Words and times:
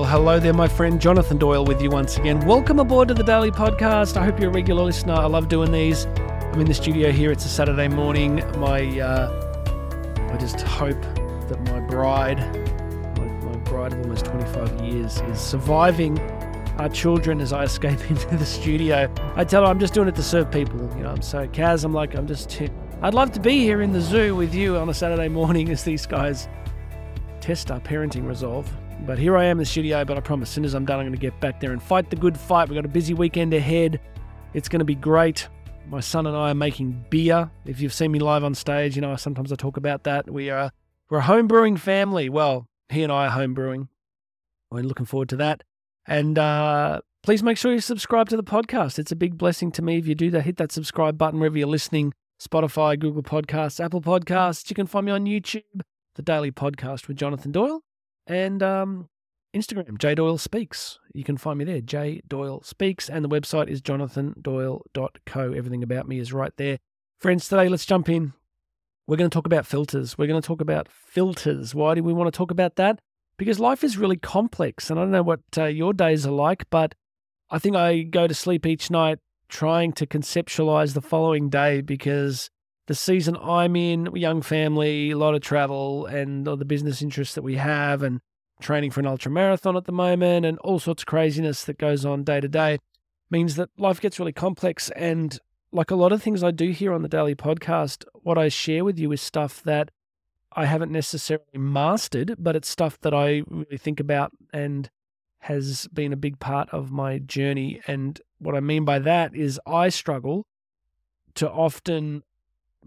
Well, 0.00 0.08
hello 0.08 0.40
there, 0.40 0.54
my 0.54 0.66
friend 0.66 0.98
Jonathan 0.98 1.36
Doyle 1.36 1.62
with 1.62 1.82
you 1.82 1.90
once 1.90 2.16
again. 2.16 2.40
Welcome 2.46 2.78
aboard 2.78 3.08
to 3.08 3.14
the 3.14 3.22
Daily 3.22 3.50
Podcast. 3.50 4.16
I 4.16 4.24
hope 4.24 4.40
you're 4.40 4.48
a 4.48 4.52
regular 4.54 4.82
listener. 4.82 5.12
I 5.12 5.26
love 5.26 5.48
doing 5.48 5.70
these. 5.70 6.06
I'm 6.06 6.58
in 6.58 6.66
the 6.66 6.72
studio 6.72 7.12
here. 7.12 7.30
It's 7.30 7.44
a 7.44 7.50
Saturday 7.50 7.86
morning. 7.86 8.36
My, 8.58 8.98
uh, 8.98 10.32
I 10.32 10.36
just 10.38 10.62
hope 10.62 11.02
that 11.02 11.60
my 11.66 11.80
bride, 11.80 12.38
my, 13.18 13.26
my 13.26 13.56
bride 13.58 13.92
of 13.92 14.00
almost 14.00 14.24
25 14.24 14.80
years, 14.80 15.20
is 15.20 15.38
surviving 15.38 16.18
our 16.78 16.88
children 16.88 17.38
as 17.38 17.52
I 17.52 17.64
escape 17.64 18.00
into 18.10 18.38
the 18.38 18.46
studio. 18.46 19.12
I 19.36 19.44
tell 19.44 19.64
her 19.64 19.68
I'm 19.68 19.78
just 19.78 19.92
doing 19.92 20.08
it 20.08 20.14
to 20.14 20.22
serve 20.22 20.50
people. 20.50 20.80
You 20.96 21.02
know, 21.02 21.10
I'm 21.10 21.20
so 21.20 21.46
Kaz. 21.46 21.84
I'm 21.84 21.92
like 21.92 22.14
I'm 22.14 22.26
just. 22.26 22.58
I'd 23.02 23.12
love 23.12 23.32
to 23.32 23.40
be 23.40 23.58
here 23.58 23.82
in 23.82 23.92
the 23.92 24.00
zoo 24.00 24.34
with 24.34 24.54
you 24.54 24.78
on 24.78 24.88
a 24.88 24.94
Saturday 24.94 25.28
morning 25.28 25.68
as 25.68 25.84
these 25.84 26.06
guys 26.06 26.48
test 27.42 27.70
our 27.70 27.80
parenting 27.80 28.26
resolve. 28.26 28.66
But 29.06 29.18
here 29.18 29.36
I 29.36 29.46
am 29.46 29.52
in 29.52 29.58
the 29.58 29.66
studio, 29.66 30.04
but 30.04 30.16
I 30.16 30.20
promise, 30.20 30.50
as 30.50 30.54
soon 30.54 30.64
as 30.64 30.74
I'm 30.74 30.84
done, 30.84 31.00
I'm 31.00 31.06
going 31.06 31.14
to 31.14 31.18
get 31.18 31.38
back 31.40 31.58
there 31.58 31.72
and 31.72 31.82
fight 31.82 32.10
the 32.10 32.16
good 32.16 32.38
fight. 32.38 32.68
We've 32.68 32.76
got 32.76 32.84
a 32.84 32.88
busy 32.88 33.14
weekend 33.14 33.54
ahead. 33.54 33.98
It's 34.54 34.68
going 34.68 34.80
to 34.80 34.84
be 34.84 34.94
great. 34.94 35.48
My 35.88 36.00
son 36.00 36.26
and 36.26 36.36
I 36.36 36.50
are 36.50 36.54
making 36.54 37.04
beer. 37.10 37.50
If 37.64 37.80
you've 37.80 37.94
seen 37.94 38.12
me 38.12 38.18
live 38.18 38.44
on 38.44 38.54
stage, 38.54 38.94
you 38.94 39.02
know, 39.02 39.16
sometimes 39.16 39.52
I 39.52 39.56
talk 39.56 39.76
about 39.76 40.04
that. 40.04 40.30
We 40.30 40.50
are, 40.50 40.70
we're 41.08 41.18
a 41.18 41.22
home 41.22 41.48
brewing 41.48 41.76
family. 41.76 42.28
Well, 42.28 42.66
he 42.88 43.02
and 43.02 43.10
I 43.10 43.26
are 43.26 43.30
home 43.30 43.54
brewing. 43.54 43.88
We're 44.70 44.82
looking 44.82 45.06
forward 45.06 45.30
to 45.30 45.36
that. 45.36 45.64
And 46.06 46.38
uh, 46.38 47.00
please 47.22 47.42
make 47.42 47.56
sure 47.56 47.72
you 47.72 47.80
subscribe 47.80 48.28
to 48.28 48.36
the 48.36 48.44
podcast. 48.44 48.98
It's 48.98 49.12
a 49.12 49.16
big 49.16 49.38
blessing 49.38 49.72
to 49.72 49.82
me 49.82 49.98
if 49.98 50.06
you 50.06 50.14
do 50.14 50.30
that. 50.30 50.42
Hit 50.42 50.58
that 50.58 50.72
subscribe 50.72 51.18
button 51.18 51.40
wherever 51.40 51.58
you're 51.58 51.66
listening 51.66 52.12
Spotify, 52.40 52.98
Google 52.98 53.22
Podcasts, 53.22 53.82
Apple 53.84 54.00
Podcasts. 54.02 54.70
You 54.70 54.74
can 54.76 54.86
find 54.86 55.06
me 55.06 55.12
on 55.12 55.24
YouTube, 55.26 55.62
The 56.14 56.22
Daily 56.22 56.52
Podcast 56.52 57.08
with 57.08 57.16
Jonathan 57.16 57.50
Doyle 57.50 57.82
and 58.30 58.62
um, 58.62 59.08
Instagram, 59.54 59.98
J 59.98 60.14
Doyle 60.14 60.38
Speaks. 60.38 60.98
You 61.12 61.24
can 61.24 61.36
find 61.36 61.58
me 61.58 61.64
there, 61.64 61.80
J 61.80 62.22
Doyle 62.28 62.62
Speaks, 62.62 63.10
and 63.10 63.24
the 63.24 63.28
website 63.28 63.68
is 63.68 63.82
jonathandoyle.co. 63.82 65.52
Everything 65.52 65.82
about 65.82 66.06
me 66.06 66.20
is 66.20 66.32
right 66.32 66.52
there. 66.56 66.78
Friends, 67.20 67.48
today 67.48 67.68
let's 67.68 67.84
jump 67.84 68.08
in. 68.08 68.32
We're 69.08 69.16
going 69.16 69.28
to 69.28 69.34
talk 69.34 69.46
about 69.46 69.66
filters. 69.66 70.16
We're 70.16 70.28
going 70.28 70.40
to 70.40 70.46
talk 70.46 70.60
about 70.60 70.86
filters. 70.88 71.74
Why 71.74 71.96
do 71.96 72.04
we 72.04 72.12
want 72.12 72.32
to 72.32 72.36
talk 72.36 72.52
about 72.52 72.76
that? 72.76 73.00
Because 73.36 73.58
life 73.58 73.82
is 73.82 73.98
really 73.98 74.16
complex, 74.16 74.90
and 74.90 75.00
I 75.00 75.02
don't 75.02 75.10
know 75.10 75.24
what 75.24 75.40
uh, 75.58 75.64
your 75.64 75.92
days 75.92 76.24
are 76.24 76.32
like, 76.32 76.70
but 76.70 76.94
I 77.50 77.58
think 77.58 77.74
I 77.74 78.02
go 78.02 78.28
to 78.28 78.34
sleep 78.34 78.64
each 78.64 78.90
night 78.90 79.18
trying 79.48 79.92
to 79.94 80.06
conceptualize 80.06 80.94
the 80.94 81.00
following 81.00 81.48
day 81.48 81.80
because 81.80 82.48
the 82.90 82.94
season 82.96 83.36
I'm 83.40 83.76
in, 83.76 84.08
young 84.16 84.42
family, 84.42 85.12
a 85.12 85.16
lot 85.16 85.36
of 85.36 85.42
travel, 85.42 86.06
and 86.06 86.48
all 86.48 86.56
the 86.56 86.64
business 86.64 87.00
interests 87.00 87.36
that 87.36 87.42
we 87.42 87.54
have, 87.54 88.02
and 88.02 88.18
training 88.60 88.90
for 88.90 88.98
an 88.98 89.06
ultra 89.06 89.30
marathon 89.30 89.76
at 89.76 89.84
the 89.84 89.92
moment, 89.92 90.44
and 90.44 90.58
all 90.58 90.80
sorts 90.80 91.04
of 91.04 91.06
craziness 91.06 91.62
that 91.66 91.78
goes 91.78 92.04
on 92.04 92.24
day 92.24 92.40
to 92.40 92.48
day, 92.48 92.80
means 93.30 93.54
that 93.54 93.68
life 93.78 94.00
gets 94.00 94.18
really 94.18 94.32
complex. 94.32 94.90
And 94.96 95.38
like 95.70 95.92
a 95.92 95.94
lot 95.94 96.10
of 96.10 96.20
things 96.20 96.42
I 96.42 96.50
do 96.50 96.70
here 96.72 96.92
on 96.92 97.02
the 97.02 97.08
daily 97.08 97.36
podcast, 97.36 98.04
what 98.12 98.36
I 98.36 98.48
share 98.48 98.84
with 98.84 98.98
you 98.98 99.12
is 99.12 99.22
stuff 99.22 99.62
that 99.62 99.92
I 100.56 100.64
haven't 100.64 100.90
necessarily 100.90 101.58
mastered, 101.58 102.34
but 102.40 102.56
it's 102.56 102.68
stuff 102.68 102.98
that 103.02 103.14
I 103.14 103.44
really 103.46 103.78
think 103.78 104.00
about 104.00 104.32
and 104.52 104.90
has 105.42 105.86
been 105.92 106.12
a 106.12 106.16
big 106.16 106.40
part 106.40 106.68
of 106.70 106.90
my 106.90 107.20
journey. 107.20 107.82
And 107.86 108.20
what 108.40 108.56
I 108.56 108.60
mean 108.60 108.84
by 108.84 108.98
that 108.98 109.32
is 109.32 109.60
I 109.64 109.90
struggle 109.90 110.44
to 111.36 111.48
often 111.48 112.24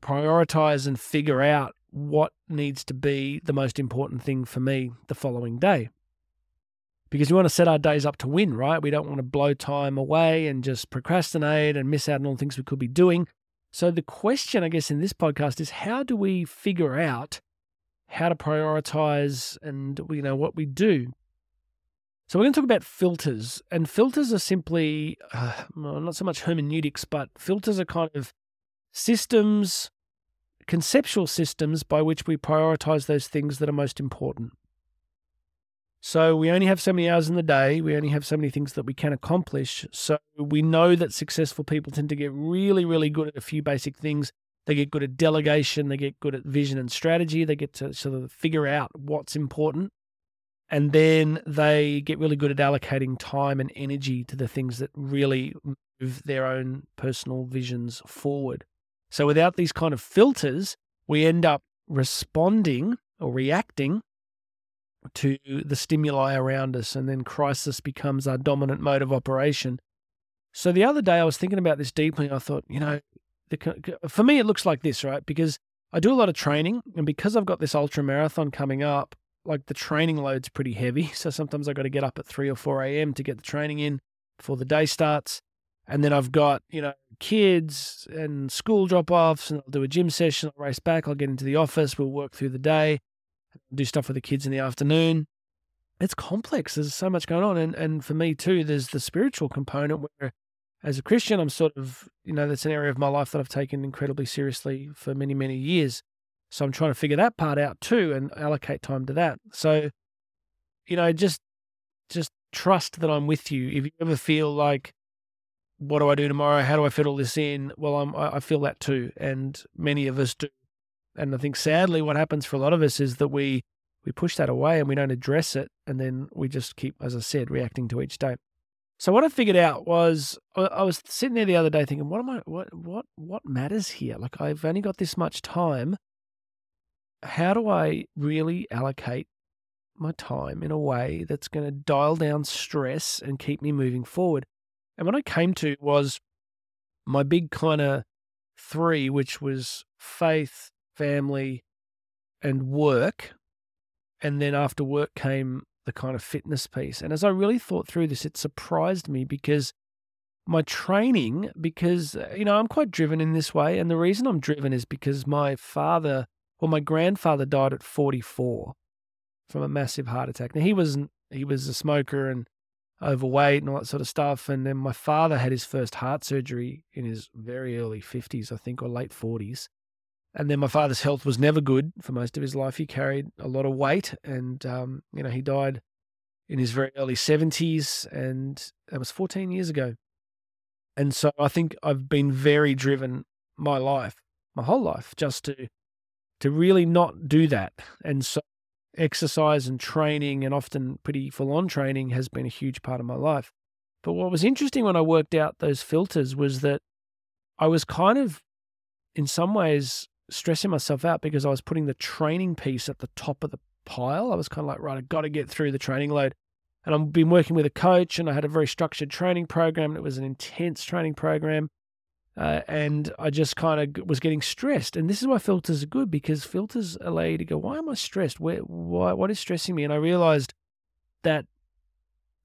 prioritize 0.02 0.88
and 0.88 1.00
figure 1.00 1.42
out 1.42 1.76
what 1.94 2.34
needs 2.50 2.84
to 2.86 2.94
be 2.94 3.40
the 3.44 3.54
most 3.54 3.80
important 3.80 4.24
thing 4.24 4.46
for 4.46 4.60
me 4.60 4.92
the 5.08 5.16
following 5.16 5.60
day. 5.60 5.90
Because 7.10 7.30
we 7.30 7.36
want 7.36 7.46
to 7.46 7.54
set 7.54 7.68
our 7.68 7.78
days 7.78 8.06
up 8.06 8.18
to 8.18 8.28
win, 8.28 8.56
right? 8.56 8.82
We 8.82 8.90
don't 8.90 9.06
want 9.06 9.20
to 9.20 9.24
blow 9.24 9.54
time 9.54 10.00
away 10.00 10.48
and 10.48 10.64
just 10.64 10.90
procrastinate 10.90 11.78
and 11.78 11.90
miss 11.90 12.10
out 12.10 12.20
on 12.20 12.26
all 12.26 12.36
things 12.36 12.58
we 12.58 12.64
could 12.64 12.80
be 12.80 12.88
doing. 12.88 13.28
So, 13.72 13.92
the 13.92 14.02
question, 14.02 14.64
I 14.64 14.70
guess, 14.70 14.90
in 14.90 15.00
this 15.00 15.14
podcast 15.14 15.60
is 15.60 15.70
how 15.72 16.02
do 16.04 16.16
we 16.16 16.44
figure 16.44 17.00
out 17.00 17.40
how 18.08 18.30
to 18.30 18.36
prioritize 18.36 19.58
and, 19.62 20.00
you 20.10 20.22
know, 20.22 20.36
what 20.36 20.56
we 20.56 20.66
do? 20.66 21.14
So, 22.28 22.40
we're 22.40 22.46
going 22.46 22.54
to 22.54 22.62
talk 22.62 22.66
about 22.66 22.84
filters. 22.84 23.62
And 23.72 23.88
filters 23.88 24.34
are 24.34 24.40
simply, 24.40 25.18
uh, 25.34 25.66
not 25.76 26.16
so 26.16 26.26
much 26.26 26.42
hermeneutics, 26.42 27.06
but 27.06 27.30
filters 27.38 27.80
are 27.80 27.86
kind 27.86 28.12
of 28.16 28.34
systems, 28.92 29.92
conceptual 30.68 31.28
systems 31.28 31.84
by 31.84 32.02
which 32.02 32.26
we 32.28 32.38
prioritize 32.38 33.06
those 33.06 33.28
things 33.28 33.60
that 33.60 33.70
are 33.70 33.74
most 33.74 34.00
important. 34.00 34.52
So 36.06 36.36
we 36.36 36.52
only 36.52 36.66
have 36.66 36.82
so 36.82 36.92
many 36.92 37.10
hours 37.10 37.30
in 37.30 37.36
the 37.36 37.42
day. 37.42 37.80
We 37.80 37.96
only 37.96 38.10
have 38.10 38.26
so 38.26 38.36
many 38.36 38.50
things 38.50 38.74
that 38.74 38.86
we 38.86 38.94
can 38.94 39.14
accomplish. 39.14 39.86
So 39.94 40.18
we 40.38 40.62
know 40.62 40.96
that 40.98 41.14
successful 41.14 41.64
people 41.64 41.94
tend 41.94 42.10
to 42.10 42.16
get 42.16 42.32
really, 42.34 42.84
really 42.84 43.10
good 43.10 43.30
at 43.30 43.38
a 43.38 43.42
few 43.42 43.64
basic 43.64 43.96
things. 43.96 44.34
They 44.66 44.76
get 44.76 44.92
good 44.92 45.04
at 45.04 45.16
delegation. 45.16 45.88
They 45.88 45.96
get 45.96 46.20
good 46.20 46.36
at 46.36 46.44
vision 46.44 46.78
and 46.78 46.92
strategy. 46.92 47.46
They 47.46 47.56
get 47.56 47.72
to 47.76 47.94
sort 47.94 48.16
of 48.16 48.34
figure 48.34 48.68
out 48.68 48.92
what's 49.00 49.38
important. 49.38 49.94
And 50.70 50.92
then 50.92 51.42
they 51.46 52.02
get 52.02 52.20
really 52.20 52.36
good 52.36 52.52
at 52.52 52.58
allocating 52.58 53.16
time 53.18 53.62
and 53.62 53.72
energy 53.74 54.26
to 54.26 54.36
the 54.36 54.48
things 54.48 54.80
that 54.80 54.90
really 54.96 55.54
move 56.02 56.24
their 56.24 56.46
own 56.46 56.84
personal 56.98 57.46
visions 57.46 58.02
forward. 58.06 58.66
So 59.14 59.28
without 59.28 59.58
these 59.58 59.72
kind 59.72 59.94
of 59.94 60.02
filters, 60.02 60.76
we 61.08 61.24
end 61.24 61.46
up 61.46 61.62
responding 61.88 62.98
or 63.20 63.32
reacting 63.32 64.02
to 65.14 65.38
the 65.46 65.76
stimuli 65.76 66.34
around 66.34 66.76
us, 66.76 66.96
and 66.96 67.08
then 67.08 67.24
crisis 67.24 67.80
becomes 67.80 68.28
our 68.28 68.40
dominant 68.40 68.82
mode 68.82 69.04
of 69.04 69.14
operation. 69.14 69.80
So 70.52 70.72
the 70.72 70.84
other 70.84 71.04
day, 71.04 71.20
I 71.20 71.26
was 71.26 71.38
thinking 71.38 71.60
about 71.60 71.78
this 71.78 71.92
deeply. 71.92 72.32
I 72.32 72.40
thought, 72.40 72.64
you 72.68 72.80
know, 72.80 73.02
the, 73.52 74.00
for 74.08 74.24
me, 74.24 74.40
it 74.40 74.48
looks 74.48 74.66
like 74.66 74.82
this, 74.82 75.04
right? 75.04 75.24
Because 75.24 75.60
I 75.92 76.00
do 76.00 76.12
a 76.12 76.18
lot 76.18 76.28
of 76.30 76.34
training, 76.34 76.82
and 76.96 77.06
because 77.06 77.36
I've 77.36 77.46
got 77.46 77.60
this 77.60 77.76
ultra 77.76 78.02
marathon 78.02 78.50
coming 78.50 78.82
up, 78.82 79.14
like 79.46 79.68
the 79.68 79.76
training 79.76 80.18
load's 80.18 80.50
pretty 80.50 80.74
heavy. 80.74 81.12
So 81.14 81.30
sometimes 81.30 81.70
I 81.70 81.74
got 81.74 81.84
to 81.84 81.90
get 81.90 82.04
up 82.04 82.18
at 82.18 82.26
3 82.26 82.50
or 82.50 82.56
4 82.56 82.82
a.m. 82.82 83.14
to 83.14 83.22
get 83.22 83.38
the 83.38 83.44
training 83.44 83.78
in 83.78 84.00
before 84.40 84.58
the 84.58 84.66
day 84.66 84.88
starts. 84.88 85.40
And 85.88 86.04
then 86.04 86.14
I've 86.14 86.32
got, 86.32 86.64
you 86.70 86.82
know, 86.82 86.94
kids 87.20 88.08
and 88.12 88.52
school 88.52 88.88
drop 88.88 89.12
offs, 89.12 89.52
and 89.52 89.60
I'll 89.60 89.72
do 89.72 89.84
a 89.84 89.88
gym 89.88 90.10
session, 90.10 90.50
I'll 90.58 90.66
race 90.66 90.80
back, 90.80 91.08
I'll 91.08 91.16
get 91.16 91.30
into 91.30 91.44
the 91.44 91.58
office, 91.58 91.98
we'll 91.98 92.12
work 92.12 92.34
through 92.34 92.50
the 92.50 92.60
day, 92.60 93.00
do 93.74 93.86
stuff 93.86 94.08
with 94.08 94.16
the 94.16 94.22
kids 94.22 94.46
in 94.46 94.52
the 94.52 94.60
afternoon. 94.60 95.28
It's 96.00 96.16
complex. 96.16 96.76
There's 96.76 96.94
so 96.94 97.10
much 97.10 97.28
going 97.28 97.44
on. 97.44 97.58
And 97.58 97.76
and 97.76 98.04
for 98.04 98.14
me 98.14 98.34
too, 98.36 98.64
there's 98.64 98.88
the 98.88 99.00
spiritual 99.00 99.50
component 99.50 100.02
where 100.02 100.34
as 100.84 100.98
a 100.98 101.02
Christian, 101.02 101.40
I'm 101.40 101.50
sort 101.50 101.78
of, 101.78 102.10
you 102.26 102.34
know, 102.34 102.48
that's 102.48 102.66
an 102.66 102.72
area 102.72 102.92
of 102.92 102.98
my 102.98 103.08
life 103.08 103.32
that 103.32 103.40
I've 103.40 103.48
taken 103.50 103.86
incredibly 103.86 104.26
seriously 104.26 104.90
for 104.94 105.16
many, 105.16 105.34
many 105.34 105.56
years. 105.56 106.04
So 106.52 106.66
I'm 106.66 106.72
trying 106.74 106.92
to 106.92 106.96
figure 106.96 107.18
that 107.18 107.38
part 107.38 107.58
out 107.58 107.80
too 107.80 108.12
and 108.14 108.32
allocate 108.38 108.82
time 108.82 109.06
to 109.06 109.14
that. 109.14 109.40
So, 109.54 109.90
you 110.88 110.98
know, 110.98 111.12
just 111.14 111.40
just 112.10 112.32
trust 112.52 113.00
that 113.00 113.10
I'm 113.10 113.28
with 113.28 113.52
you. 113.52 113.70
If 113.70 113.86
you 113.86 113.92
ever 114.02 114.18
feel 114.18 114.54
like 114.54 114.94
what 115.88 116.00
do 116.00 116.10
I 116.10 116.16
do 116.16 116.28
tomorrow? 116.28 116.62
How 116.62 116.76
do 116.76 116.86
I 116.86 116.90
fit 116.90 117.06
all 117.06 117.16
this 117.16 117.38
in? 117.38 117.72
Well, 117.78 117.96
I'm, 117.96 118.16
I 118.16 118.40
feel 118.40 118.60
that 118.62 118.80
too, 118.80 119.12
and 119.18 119.62
many 119.78 120.08
of 120.08 120.20
us 120.20 120.36
do. 120.36 120.48
And 121.16 121.36
I 121.36 121.38
think 121.38 121.56
sadly, 121.56 122.02
what 122.02 122.16
happens 122.16 122.46
for 122.46 122.56
a 122.56 122.60
lot 122.60 122.74
of 122.74 122.82
us 122.82 123.00
is 123.00 123.18
that 123.18 123.28
we 123.28 123.64
we 124.06 124.12
push 124.12 124.36
that 124.38 124.50
away 124.50 124.80
and 124.80 124.88
we 124.88 124.96
don't 124.96 125.12
address 125.12 125.56
it, 125.56 125.70
and 125.86 126.00
then 126.00 126.28
we 126.34 126.48
just 126.48 126.76
keep, 126.76 126.96
as 127.02 127.16
I 127.16 127.20
said, 127.20 127.52
reacting 127.52 127.88
to 127.90 128.02
each 128.02 128.18
day. 128.18 128.36
So 129.00 129.12
what 129.12 129.24
I 129.24 129.30
figured 129.30 129.58
out 129.58 129.86
was 129.86 130.40
I 130.56 130.84
was 130.84 131.02
sitting 131.06 131.36
there 131.36 131.46
the 131.46 131.56
other 131.56 131.70
day 131.70 131.86
thinking, 131.86 132.10
what 132.10 132.20
am 132.20 132.30
I? 132.30 132.42
What 132.46 132.74
what 132.74 133.06
what 133.16 133.46
matters 133.46 133.90
here? 133.90 134.18
Like 134.18 134.40
I've 134.40 134.64
only 134.64 134.82
got 134.82 134.98
this 134.98 135.18
much 135.18 135.42
time. 135.42 135.98
How 137.24 137.54
do 137.54 137.68
I 137.68 138.06
really 138.16 138.68
allocate 138.72 139.28
my 139.96 140.12
time 140.14 140.64
in 140.64 140.72
a 140.72 140.78
way 140.78 141.26
that's 141.28 141.48
going 141.48 141.66
to 141.66 141.72
dial 141.72 142.16
down 142.16 142.44
stress 142.44 143.22
and 143.24 143.40
keep 143.40 143.62
me 143.62 143.72
moving 143.72 144.04
forward? 144.04 144.46
And 144.98 145.06
what 145.06 145.16
I 145.16 145.22
came 145.22 145.54
to 145.56 145.76
was 145.80 146.20
my 147.06 147.24
big 147.24 147.52
kind 147.52 147.82
of 147.82 148.04
three, 148.58 149.10
which 149.10 149.42
was 149.42 149.86
faith, 149.98 150.72
family, 150.96 151.64
and 152.42 152.64
work. 152.64 153.34
And 154.22 154.42
then 154.42 154.56
after 154.56 154.84
work 154.84 155.12
came 155.16 155.64
the 155.86 155.94
kind 155.94 156.16
of 156.16 156.24
fitness 156.24 156.68
piece. 156.68 157.02
And 157.02 157.12
as 157.12 157.24
I 157.24 157.30
really 157.30 157.60
thought 157.60 157.88
through 157.88 158.08
this, 158.08 158.26
it 158.26 158.38
surprised 158.38 159.10
me 159.10 159.26
because 159.26 159.74
my 160.46 160.62
training, 160.62 161.50
because, 161.60 162.16
uh, 162.16 162.34
you 162.36 162.46
know, 162.46 162.58
I'm 162.58 162.68
quite 162.68 162.92
driven 162.92 163.22
in 163.22 163.34
this 163.34 163.54
way. 163.54 163.80
And 163.80 163.90
the 163.90 163.98
reason 163.98 164.28
I'm 164.28 164.40
driven 164.40 164.74
is 164.74 164.86
because 164.86 165.28
my 165.28 165.56
father, 165.56 166.26
well, 166.60 166.70
my 166.70 166.80
grandfather 166.80 167.46
died 167.46 167.74
at 167.74 167.84
44 167.84 168.74
from 169.50 169.62
a 169.62 169.70
massive 169.70 170.08
heart 170.08 170.30
attack. 170.30 170.56
Now, 170.56 170.62
he 170.62 170.74
wasn't, 170.74 171.12
he 171.30 171.44
was 171.44 171.68
a 171.68 171.74
smoker 171.74 172.30
and 172.30 172.48
overweight 173.04 173.62
and 173.62 173.70
all 173.70 173.80
that 173.80 173.88
sort 173.88 174.02
of 174.02 174.08
stuff. 174.08 174.50
And 174.50 174.66
then 174.66 174.78
my 174.78 174.94
father 174.94 175.38
had 175.38 175.52
his 175.52 175.66
first 175.66 175.96
heart 175.96 176.24
surgery 176.24 176.86
in 176.94 177.06
his 177.06 177.30
very 177.36 177.78
early 177.78 178.02
50s, 178.02 178.52
I 178.52 178.58
think, 178.58 178.82
or 178.82 178.90
late 178.90 179.12
40s. 179.12 179.68
And 180.36 180.50
then 180.50 180.60
my 180.60 180.68
father's 180.68 181.04
health 181.04 181.26
was 181.26 181.38
never 181.38 181.62
good 181.62 181.94
for 182.02 182.12
most 182.12 182.38
of 182.38 182.42
his 182.42 182.56
life. 182.56 182.78
He 182.78 182.88
carried 182.88 183.28
a 183.40 183.48
lot 183.48 183.66
of 183.66 183.76
weight 183.76 184.16
and, 184.24 184.66
um, 184.66 185.04
you 185.14 185.22
know, 185.22 185.30
he 185.30 185.42
died 185.42 185.82
in 186.50 186.60
his 186.60 186.72
very 186.72 186.92
early 186.98 187.16
70s, 187.16 188.06
and 188.12 188.72
that 188.90 189.00
was 189.00 189.12
14 189.12 189.50
years 189.52 189.70
ago. 189.70 189.96
And 190.96 191.16
so 191.16 191.32
I 191.40 191.48
think 191.48 191.76
I've 191.82 192.08
been 192.08 192.32
very 192.32 192.76
driven 192.76 193.26
my 193.58 193.78
life, 193.78 194.16
my 194.56 194.64
whole 194.64 194.82
life, 194.82 195.14
just 195.18 195.46
to 195.46 195.68
to 196.40 196.52
really 196.52 196.86
not 196.86 197.30
do 197.30 197.48
that. 197.48 197.74
And 198.04 198.26
so 198.26 198.42
exercise 198.98 199.68
and 199.68 199.80
training 199.80 200.44
and 200.44 200.54
often 200.54 201.00
pretty 201.04 201.30
full 201.30 201.52
on 201.52 201.68
training 201.68 202.12
has 202.12 202.28
been 202.28 202.46
a 202.46 202.50
huge 202.50 202.82
part 202.82 203.00
of 203.00 203.06
my 203.06 203.16
life. 203.16 203.52
But 204.04 204.14
what 204.14 204.32
was 204.32 204.44
interesting 204.44 204.84
when 204.84 204.96
I 204.96 205.02
worked 205.02 205.34
out 205.34 205.60
those 205.60 205.82
filters 205.82 206.36
was 206.36 206.62
that 206.62 206.82
I 207.58 207.68
was 207.68 207.86
kind 207.86 208.18
of 208.18 208.42
in 209.16 209.28
some 209.28 209.54
ways 209.54 210.08
stressing 210.30 210.72
myself 210.72 211.06
out 211.06 211.22
because 211.22 211.46
I 211.46 211.50
was 211.50 211.62
putting 211.62 211.86
the 211.86 211.94
training 211.94 212.56
piece 212.56 212.90
at 212.90 213.00
the 213.00 213.10
top 213.16 213.44
of 213.44 213.52
the 213.52 213.60
pile. 213.86 214.32
I 214.32 214.36
was 214.36 214.50
kind 214.50 214.66
of 214.66 214.68
like, 214.68 214.80
right, 214.80 214.98
I've 214.98 215.10
got 215.10 215.22
to 215.22 215.30
get 215.30 215.50
through 215.50 215.72
the 215.72 215.80
training 215.80 216.10
load. 216.10 216.34
And 216.86 216.94
I've 216.94 217.14
been 217.14 217.30
working 217.30 217.56
with 217.56 217.66
a 217.66 217.70
coach 217.70 218.20
and 218.20 218.30
I 218.30 218.34
had 218.34 218.44
a 218.44 218.50
very 218.50 218.68
structured 218.68 219.10
training 219.10 219.48
program. 219.48 219.96
It 219.96 220.04
was 220.04 220.18
an 220.18 220.26
intense 220.26 220.84
training 220.84 221.14
program. 221.14 221.70
Uh, 222.36 222.62
and 222.68 223.14
I 223.20 223.30
just 223.30 223.56
kind 223.56 223.98
of 223.98 224.08
was 224.08 224.20
getting 224.20 224.42
stressed. 224.42 224.96
And 224.96 225.10
this 225.10 225.22
is 225.22 225.28
why 225.28 225.38
filters 225.38 225.84
are 225.84 225.88
good 225.88 226.10
because 226.10 226.44
filters 226.44 226.98
allow 227.00 227.24
you 227.24 227.38
to 227.38 227.46
go, 227.46 227.58
why 227.58 227.78
am 227.78 227.90
I 227.90 227.94
stressed? 227.94 228.40
Where, 228.40 228.60
why, 228.60 229.14
what 229.14 229.30
is 229.30 229.40
stressing 229.40 229.76
me? 229.76 229.84
And 229.84 229.94
I 229.94 229.98
realized 229.98 230.54
that 231.22 231.46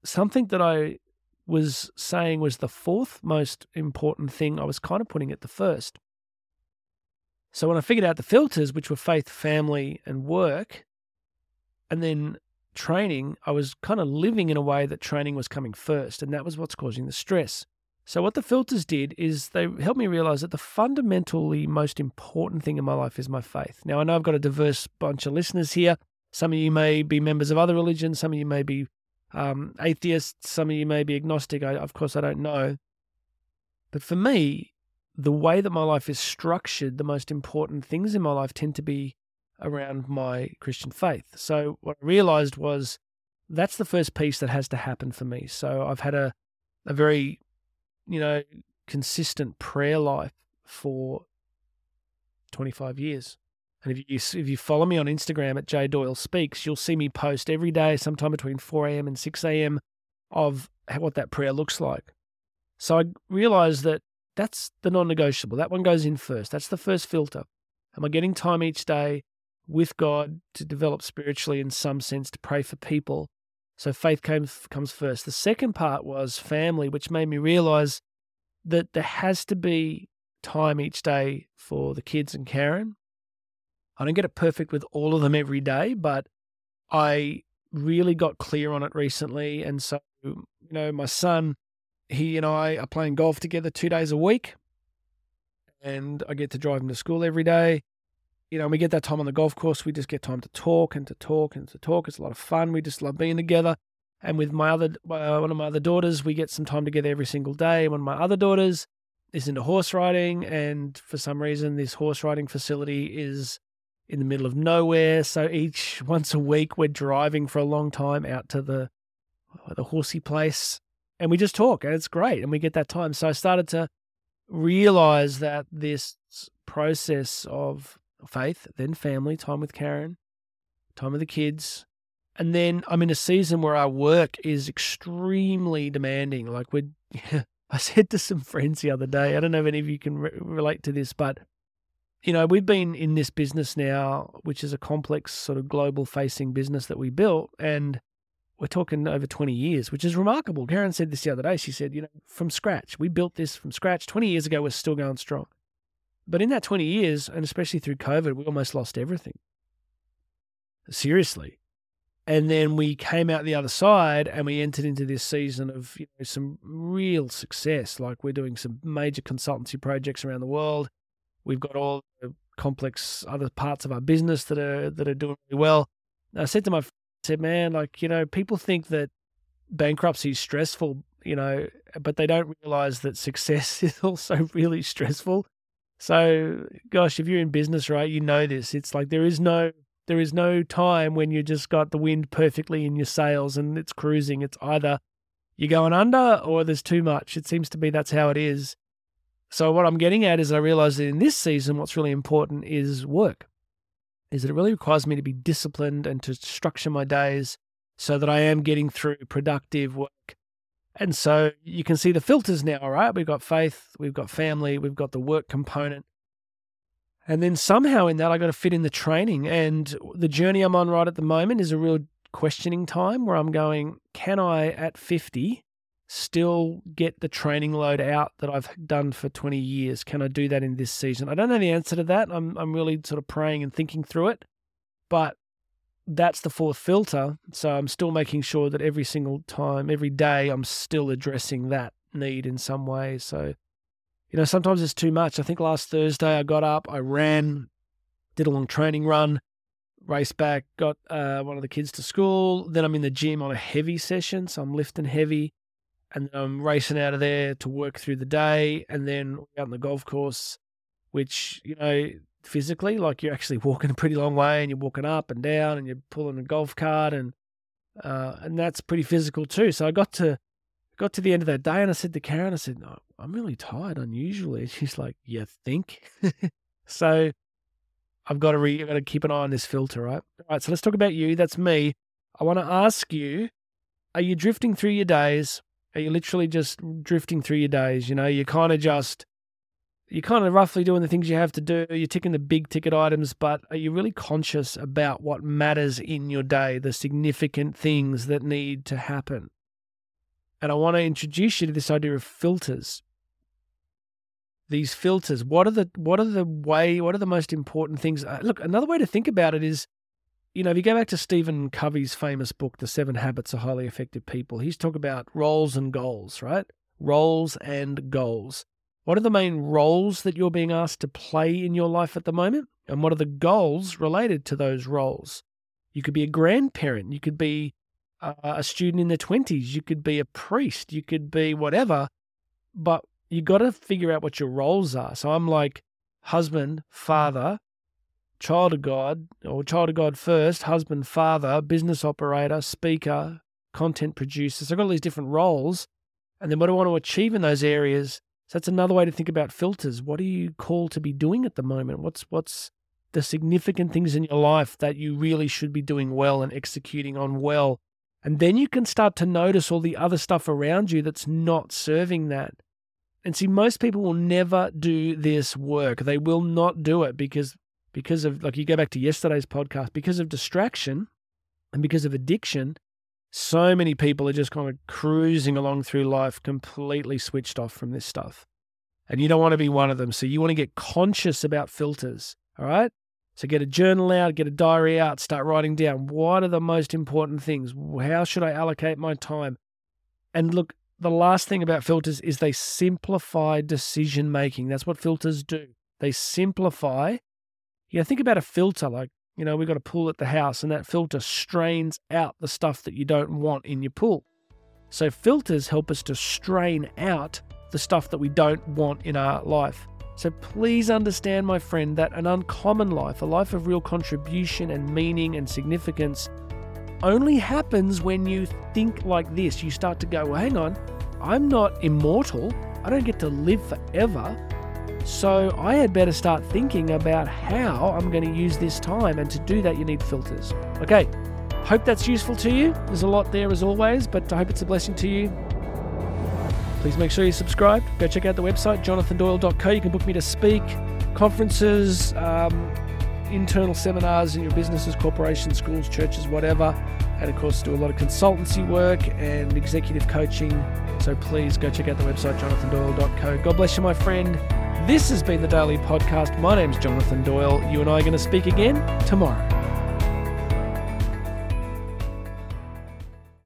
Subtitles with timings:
[0.03, 0.99] something that I
[1.47, 5.47] was saying was the fourth most important thing, I was kind of putting it the
[5.47, 5.97] first.
[7.51, 10.85] So when I figured out the filters, which were faith, family, and work,
[11.89, 12.37] and then
[12.75, 16.31] training, I was kind of living in a way that training was coming first, and
[16.31, 17.65] that was what's causing the stress.
[18.09, 22.63] So what the filters did is they helped me realize that the fundamentally most important
[22.63, 23.81] thing in my life is my faith.
[23.85, 25.95] Now I know I've got a diverse bunch of listeners here.
[26.31, 28.87] Some of you may be members of other religions, some of you may be
[29.35, 31.61] um, atheists, some of you may be agnostic.
[31.61, 32.77] I, of course, I don't know.
[33.91, 34.73] But for me,
[35.15, 38.73] the way that my life is structured, the most important things in my life tend
[38.77, 39.17] to be
[39.61, 41.25] around my Christian faith.
[41.35, 42.97] So what I realized was
[43.47, 45.45] that's the first piece that has to happen for me.
[45.45, 46.33] So I've had a
[46.85, 47.39] a very,
[48.09, 48.41] you know,
[48.87, 50.33] consistent prayer life
[50.65, 51.25] for
[52.51, 53.37] 25 years.
[53.83, 56.97] And if you if you follow me on Instagram at J Doyle Speaks, you'll see
[56.97, 59.07] me post every day, sometime between 4 a.m.
[59.07, 59.79] and 6 a.m.
[60.31, 62.13] of what that prayer looks like.
[62.77, 64.01] So I realized that
[64.35, 65.57] that's the non-negotiable.
[65.57, 66.51] That one goes in first.
[66.51, 67.43] That's the first filter.
[67.97, 69.23] Am I getting time each day
[69.67, 73.29] with God to develop spiritually in some sense to pray for people?
[73.79, 75.23] So faith came, comes first.
[75.23, 78.01] The second part was family, which made me realize
[78.65, 80.09] that there has to be
[80.43, 82.97] time each day for the kids and Karen.
[83.97, 86.27] I don't get it perfect with all of them every day, but
[86.91, 89.63] I really got clear on it recently.
[89.63, 91.55] And so, you know, my son
[92.09, 94.55] he and I are playing golf together two days a week,
[95.81, 97.83] and I get to drive him to school every day.
[98.51, 99.85] You know, we get that time on the golf course.
[99.85, 102.07] We just get time to talk and to talk and to talk.
[102.07, 102.71] It's a lot of fun.
[102.71, 103.75] We just love being together.
[104.21, 107.09] And with my other uh, one of my other daughters, we get some time together
[107.09, 107.87] every single day.
[107.87, 108.87] One of my other daughters
[109.31, 113.59] is into horse riding, and for some reason, this horse riding facility is
[114.09, 115.23] in the middle of nowhere.
[115.23, 118.89] So each once a week, we're driving for a long time out to the
[119.75, 120.79] the horsey place
[121.19, 123.13] and we just talk and it's great and we get that time.
[123.13, 123.89] So I started to
[124.47, 126.15] realize that this
[126.65, 130.17] process of faith, then family, time with Karen,
[130.95, 131.85] time with the kids,
[132.35, 136.47] and then I'm in a season where our work is extremely demanding.
[136.47, 136.89] Like we
[137.71, 139.99] I said to some friends the other day, I don't know if any of you
[139.99, 141.39] can re- relate to this, but
[142.23, 146.05] you know, we've been in this business now, which is a complex sort of global
[146.05, 147.51] facing business that we built.
[147.59, 148.01] And
[148.59, 150.67] we're talking over 20 years, which is remarkable.
[150.67, 151.55] Karen said this the other day.
[151.55, 154.05] She said, you know, from scratch, we built this from scratch.
[154.05, 155.45] 20 years ago, we're still going strong.
[156.29, 159.39] But in that 20 years, and especially through COVID, we almost lost everything.
[160.89, 161.57] Seriously.
[162.27, 165.99] And then we came out the other side and we entered into this season of
[165.99, 167.99] you know, some real success.
[167.99, 170.89] Like we're doing some major consultancy projects around the world.
[171.43, 175.35] We've got all the complex other parts of our business that are that are doing
[175.49, 175.89] really well.
[176.35, 176.93] I said to my friend,
[177.23, 179.09] I said, man, like, you know, people think that
[179.71, 181.67] bankruptcy is stressful, you know,
[181.99, 185.47] but they don't realize that success is also really stressful.
[185.99, 188.73] So, gosh, if you're in business, right, you know this.
[188.73, 189.71] It's like there is no
[190.07, 193.77] there is no time when you just got the wind perfectly in your sails and
[193.77, 194.41] it's cruising.
[194.41, 194.99] It's either
[195.55, 197.37] you're going under or there's too much.
[197.37, 198.75] It seems to be that's how it is.
[199.51, 202.65] So what I'm getting at is I realize that in this season, what's really important
[202.65, 203.47] is work
[204.31, 207.57] is that it really requires me to be disciplined and to structure my days
[207.97, 210.35] so that I am getting through productive work.
[210.99, 213.15] And so you can see the filters now, all right?
[213.15, 216.05] We've got faith, we've got family, we've got the work component.
[217.25, 219.47] And then somehow in that, I got to fit in the training.
[219.47, 221.99] And the journey I'm on right at the moment is a real
[222.33, 225.63] questioning time where I'm going, can I at 50
[226.07, 230.03] still get the training load out that I've done for 20 years?
[230.03, 231.29] Can I do that in this season?
[231.29, 232.29] I don't know the answer to that.
[232.31, 234.45] I'm, I'm really sort of praying and thinking through it.
[235.07, 235.37] But
[236.09, 237.37] that's the fourth filter.
[237.51, 241.93] So I'm still making sure that every single time, every day, I'm still addressing that
[242.13, 243.19] need in some way.
[243.19, 243.53] So,
[244.31, 245.39] you know, sometimes it's too much.
[245.39, 247.69] I think last Thursday I got up, I ran,
[248.35, 249.39] did a long training run,
[250.05, 252.67] raced back, got uh, one of the kids to school.
[252.67, 255.53] Then I'm in the gym on a heavy session, so I'm lifting heavy,
[256.13, 259.69] and I'm racing out of there to work through the day, and then out on
[259.69, 260.57] the golf course,
[261.11, 262.09] which you know
[262.43, 265.77] physically, like you're actually walking a pretty long way, and you're walking up and down,
[265.77, 267.33] and you're pulling a golf cart, and
[268.03, 269.71] uh, and that's pretty physical too.
[269.71, 270.39] So I got to
[270.97, 272.99] got to the end of that day, and I said to Karen, I said, no,
[273.17, 274.61] I'm really tired unusually.
[274.61, 276.09] And she's like, You think?
[276.85, 277.31] so
[278.27, 280.21] I've got to re- I've got to keep an eye on this filter, right?
[280.39, 280.61] All right.
[280.61, 281.35] So let's talk about you.
[281.35, 281.93] That's me.
[282.39, 283.49] I want to ask you:
[284.13, 285.61] Are you drifting through your days?
[285.95, 288.09] Are you literally just drifting through your days?
[288.09, 289.25] You know, you're kind of just
[290.09, 291.85] you're kind of roughly doing the things you have to do.
[291.89, 296.29] You're ticking the big ticket items, but are you really conscious about what matters in
[296.29, 299.49] your day, the significant things that need to happen?
[300.61, 303.03] And I want to introduce you to this idea of filters
[304.69, 308.23] these filters what are the what are the way what are the most important things
[308.23, 309.87] uh, look another way to think about it is
[310.53, 313.59] you know if you go back to stephen covey's famous book the seven habits of
[313.59, 316.67] highly effective people he's talking about roles and goals right
[316.99, 318.65] roles and goals
[319.05, 322.25] what are the main roles that you're being asked to play in your life at
[322.25, 325.43] the moment and what are the goals related to those roles
[325.93, 327.73] you could be a grandparent you could be
[328.21, 332.07] uh, a student in their 20s you could be a priest you could be whatever
[332.75, 335.15] but you got to figure out what your roles are.
[335.15, 335.83] So I'm like
[336.21, 337.59] husband, father,
[338.39, 343.41] child of God, or child of God first, husband, father, business operator, speaker,
[343.73, 344.65] content producer.
[344.65, 345.87] So I've got all these different roles.
[346.41, 348.21] And then what I want to achieve in those areas?
[348.49, 350.01] So that's another way to think about filters.
[350.01, 351.99] What are you called to be doing at the moment?
[351.99, 352.71] What's what's
[353.11, 357.15] the significant things in your life that you really should be doing well and executing
[357.15, 357.79] on well?
[358.23, 361.71] And then you can start to notice all the other stuff around you that's not
[361.71, 362.55] serving that.
[363.23, 365.99] And see, most people will never do this work.
[366.01, 367.55] They will not do it because
[367.93, 371.07] because of like you go back to yesterday's podcast, because of distraction
[371.71, 372.77] and because of addiction,
[373.31, 377.91] so many people are just kind of cruising along through life completely switched off from
[377.91, 378.45] this stuff.
[379.07, 380.11] And you don't want to be one of them.
[380.11, 382.35] So you want to get conscious about filters.
[382.57, 382.91] All right.
[383.35, 386.59] So get a journal out, get a diary out, start writing down what are the
[386.59, 387.73] most important things?
[388.01, 389.57] How should I allocate my time?
[390.33, 394.67] And look, the last thing about filters is they simplify decision making.
[394.67, 395.67] That's what filters do.
[395.99, 397.17] They simplify.
[397.93, 399.09] Know, think about a filter like,
[399.39, 402.47] you know, we've got a pool at the house and that filter strains out the
[402.47, 404.25] stuff that you don't want in your pool.
[404.89, 407.39] So filters help us to strain out
[407.71, 409.87] the stuff that we don't want in our life.
[410.17, 414.93] So please understand, my friend, that an uncommon life, a life of real contribution and
[414.93, 416.29] meaning and significance,
[417.01, 419.63] only happens when you think like this.
[419.63, 420.77] You start to go, well, hang on,
[421.21, 422.53] I'm not immortal.
[422.83, 424.48] I don't get to live forever.
[425.05, 429.19] So I had better start thinking about how I'm going to use this time.
[429.19, 430.53] And to do that, you need filters.
[430.81, 431.07] Okay,
[431.63, 432.73] hope that's useful to you.
[432.87, 435.31] There's a lot there as always, but I hope it's a blessing to you.
[436.81, 437.83] Please make sure you subscribe.
[437.97, 439.69] Go check out the website, jonathandoyle.co.
[439.69, 440.63] You can book me to speak,
[441.13, 442.73] conferences, um,
[443.31, 446.73] internal seminars in your businesses, corporations, schools, churches, whatever.
[447.19, 450.51] And of course, do a lot of consultancy work and executive coaching.
[451.01, 453.43] So please go check out the website, jonathandoyle.co.
[453.43, 454.39] God bless you, my friend.
[454.89, 456.39] This has been the Daily Podcast.
[456.39, 457.61] My name's Jonathan Doyle.
[457.71, 459.58] You and I are going to speak again tomorrow.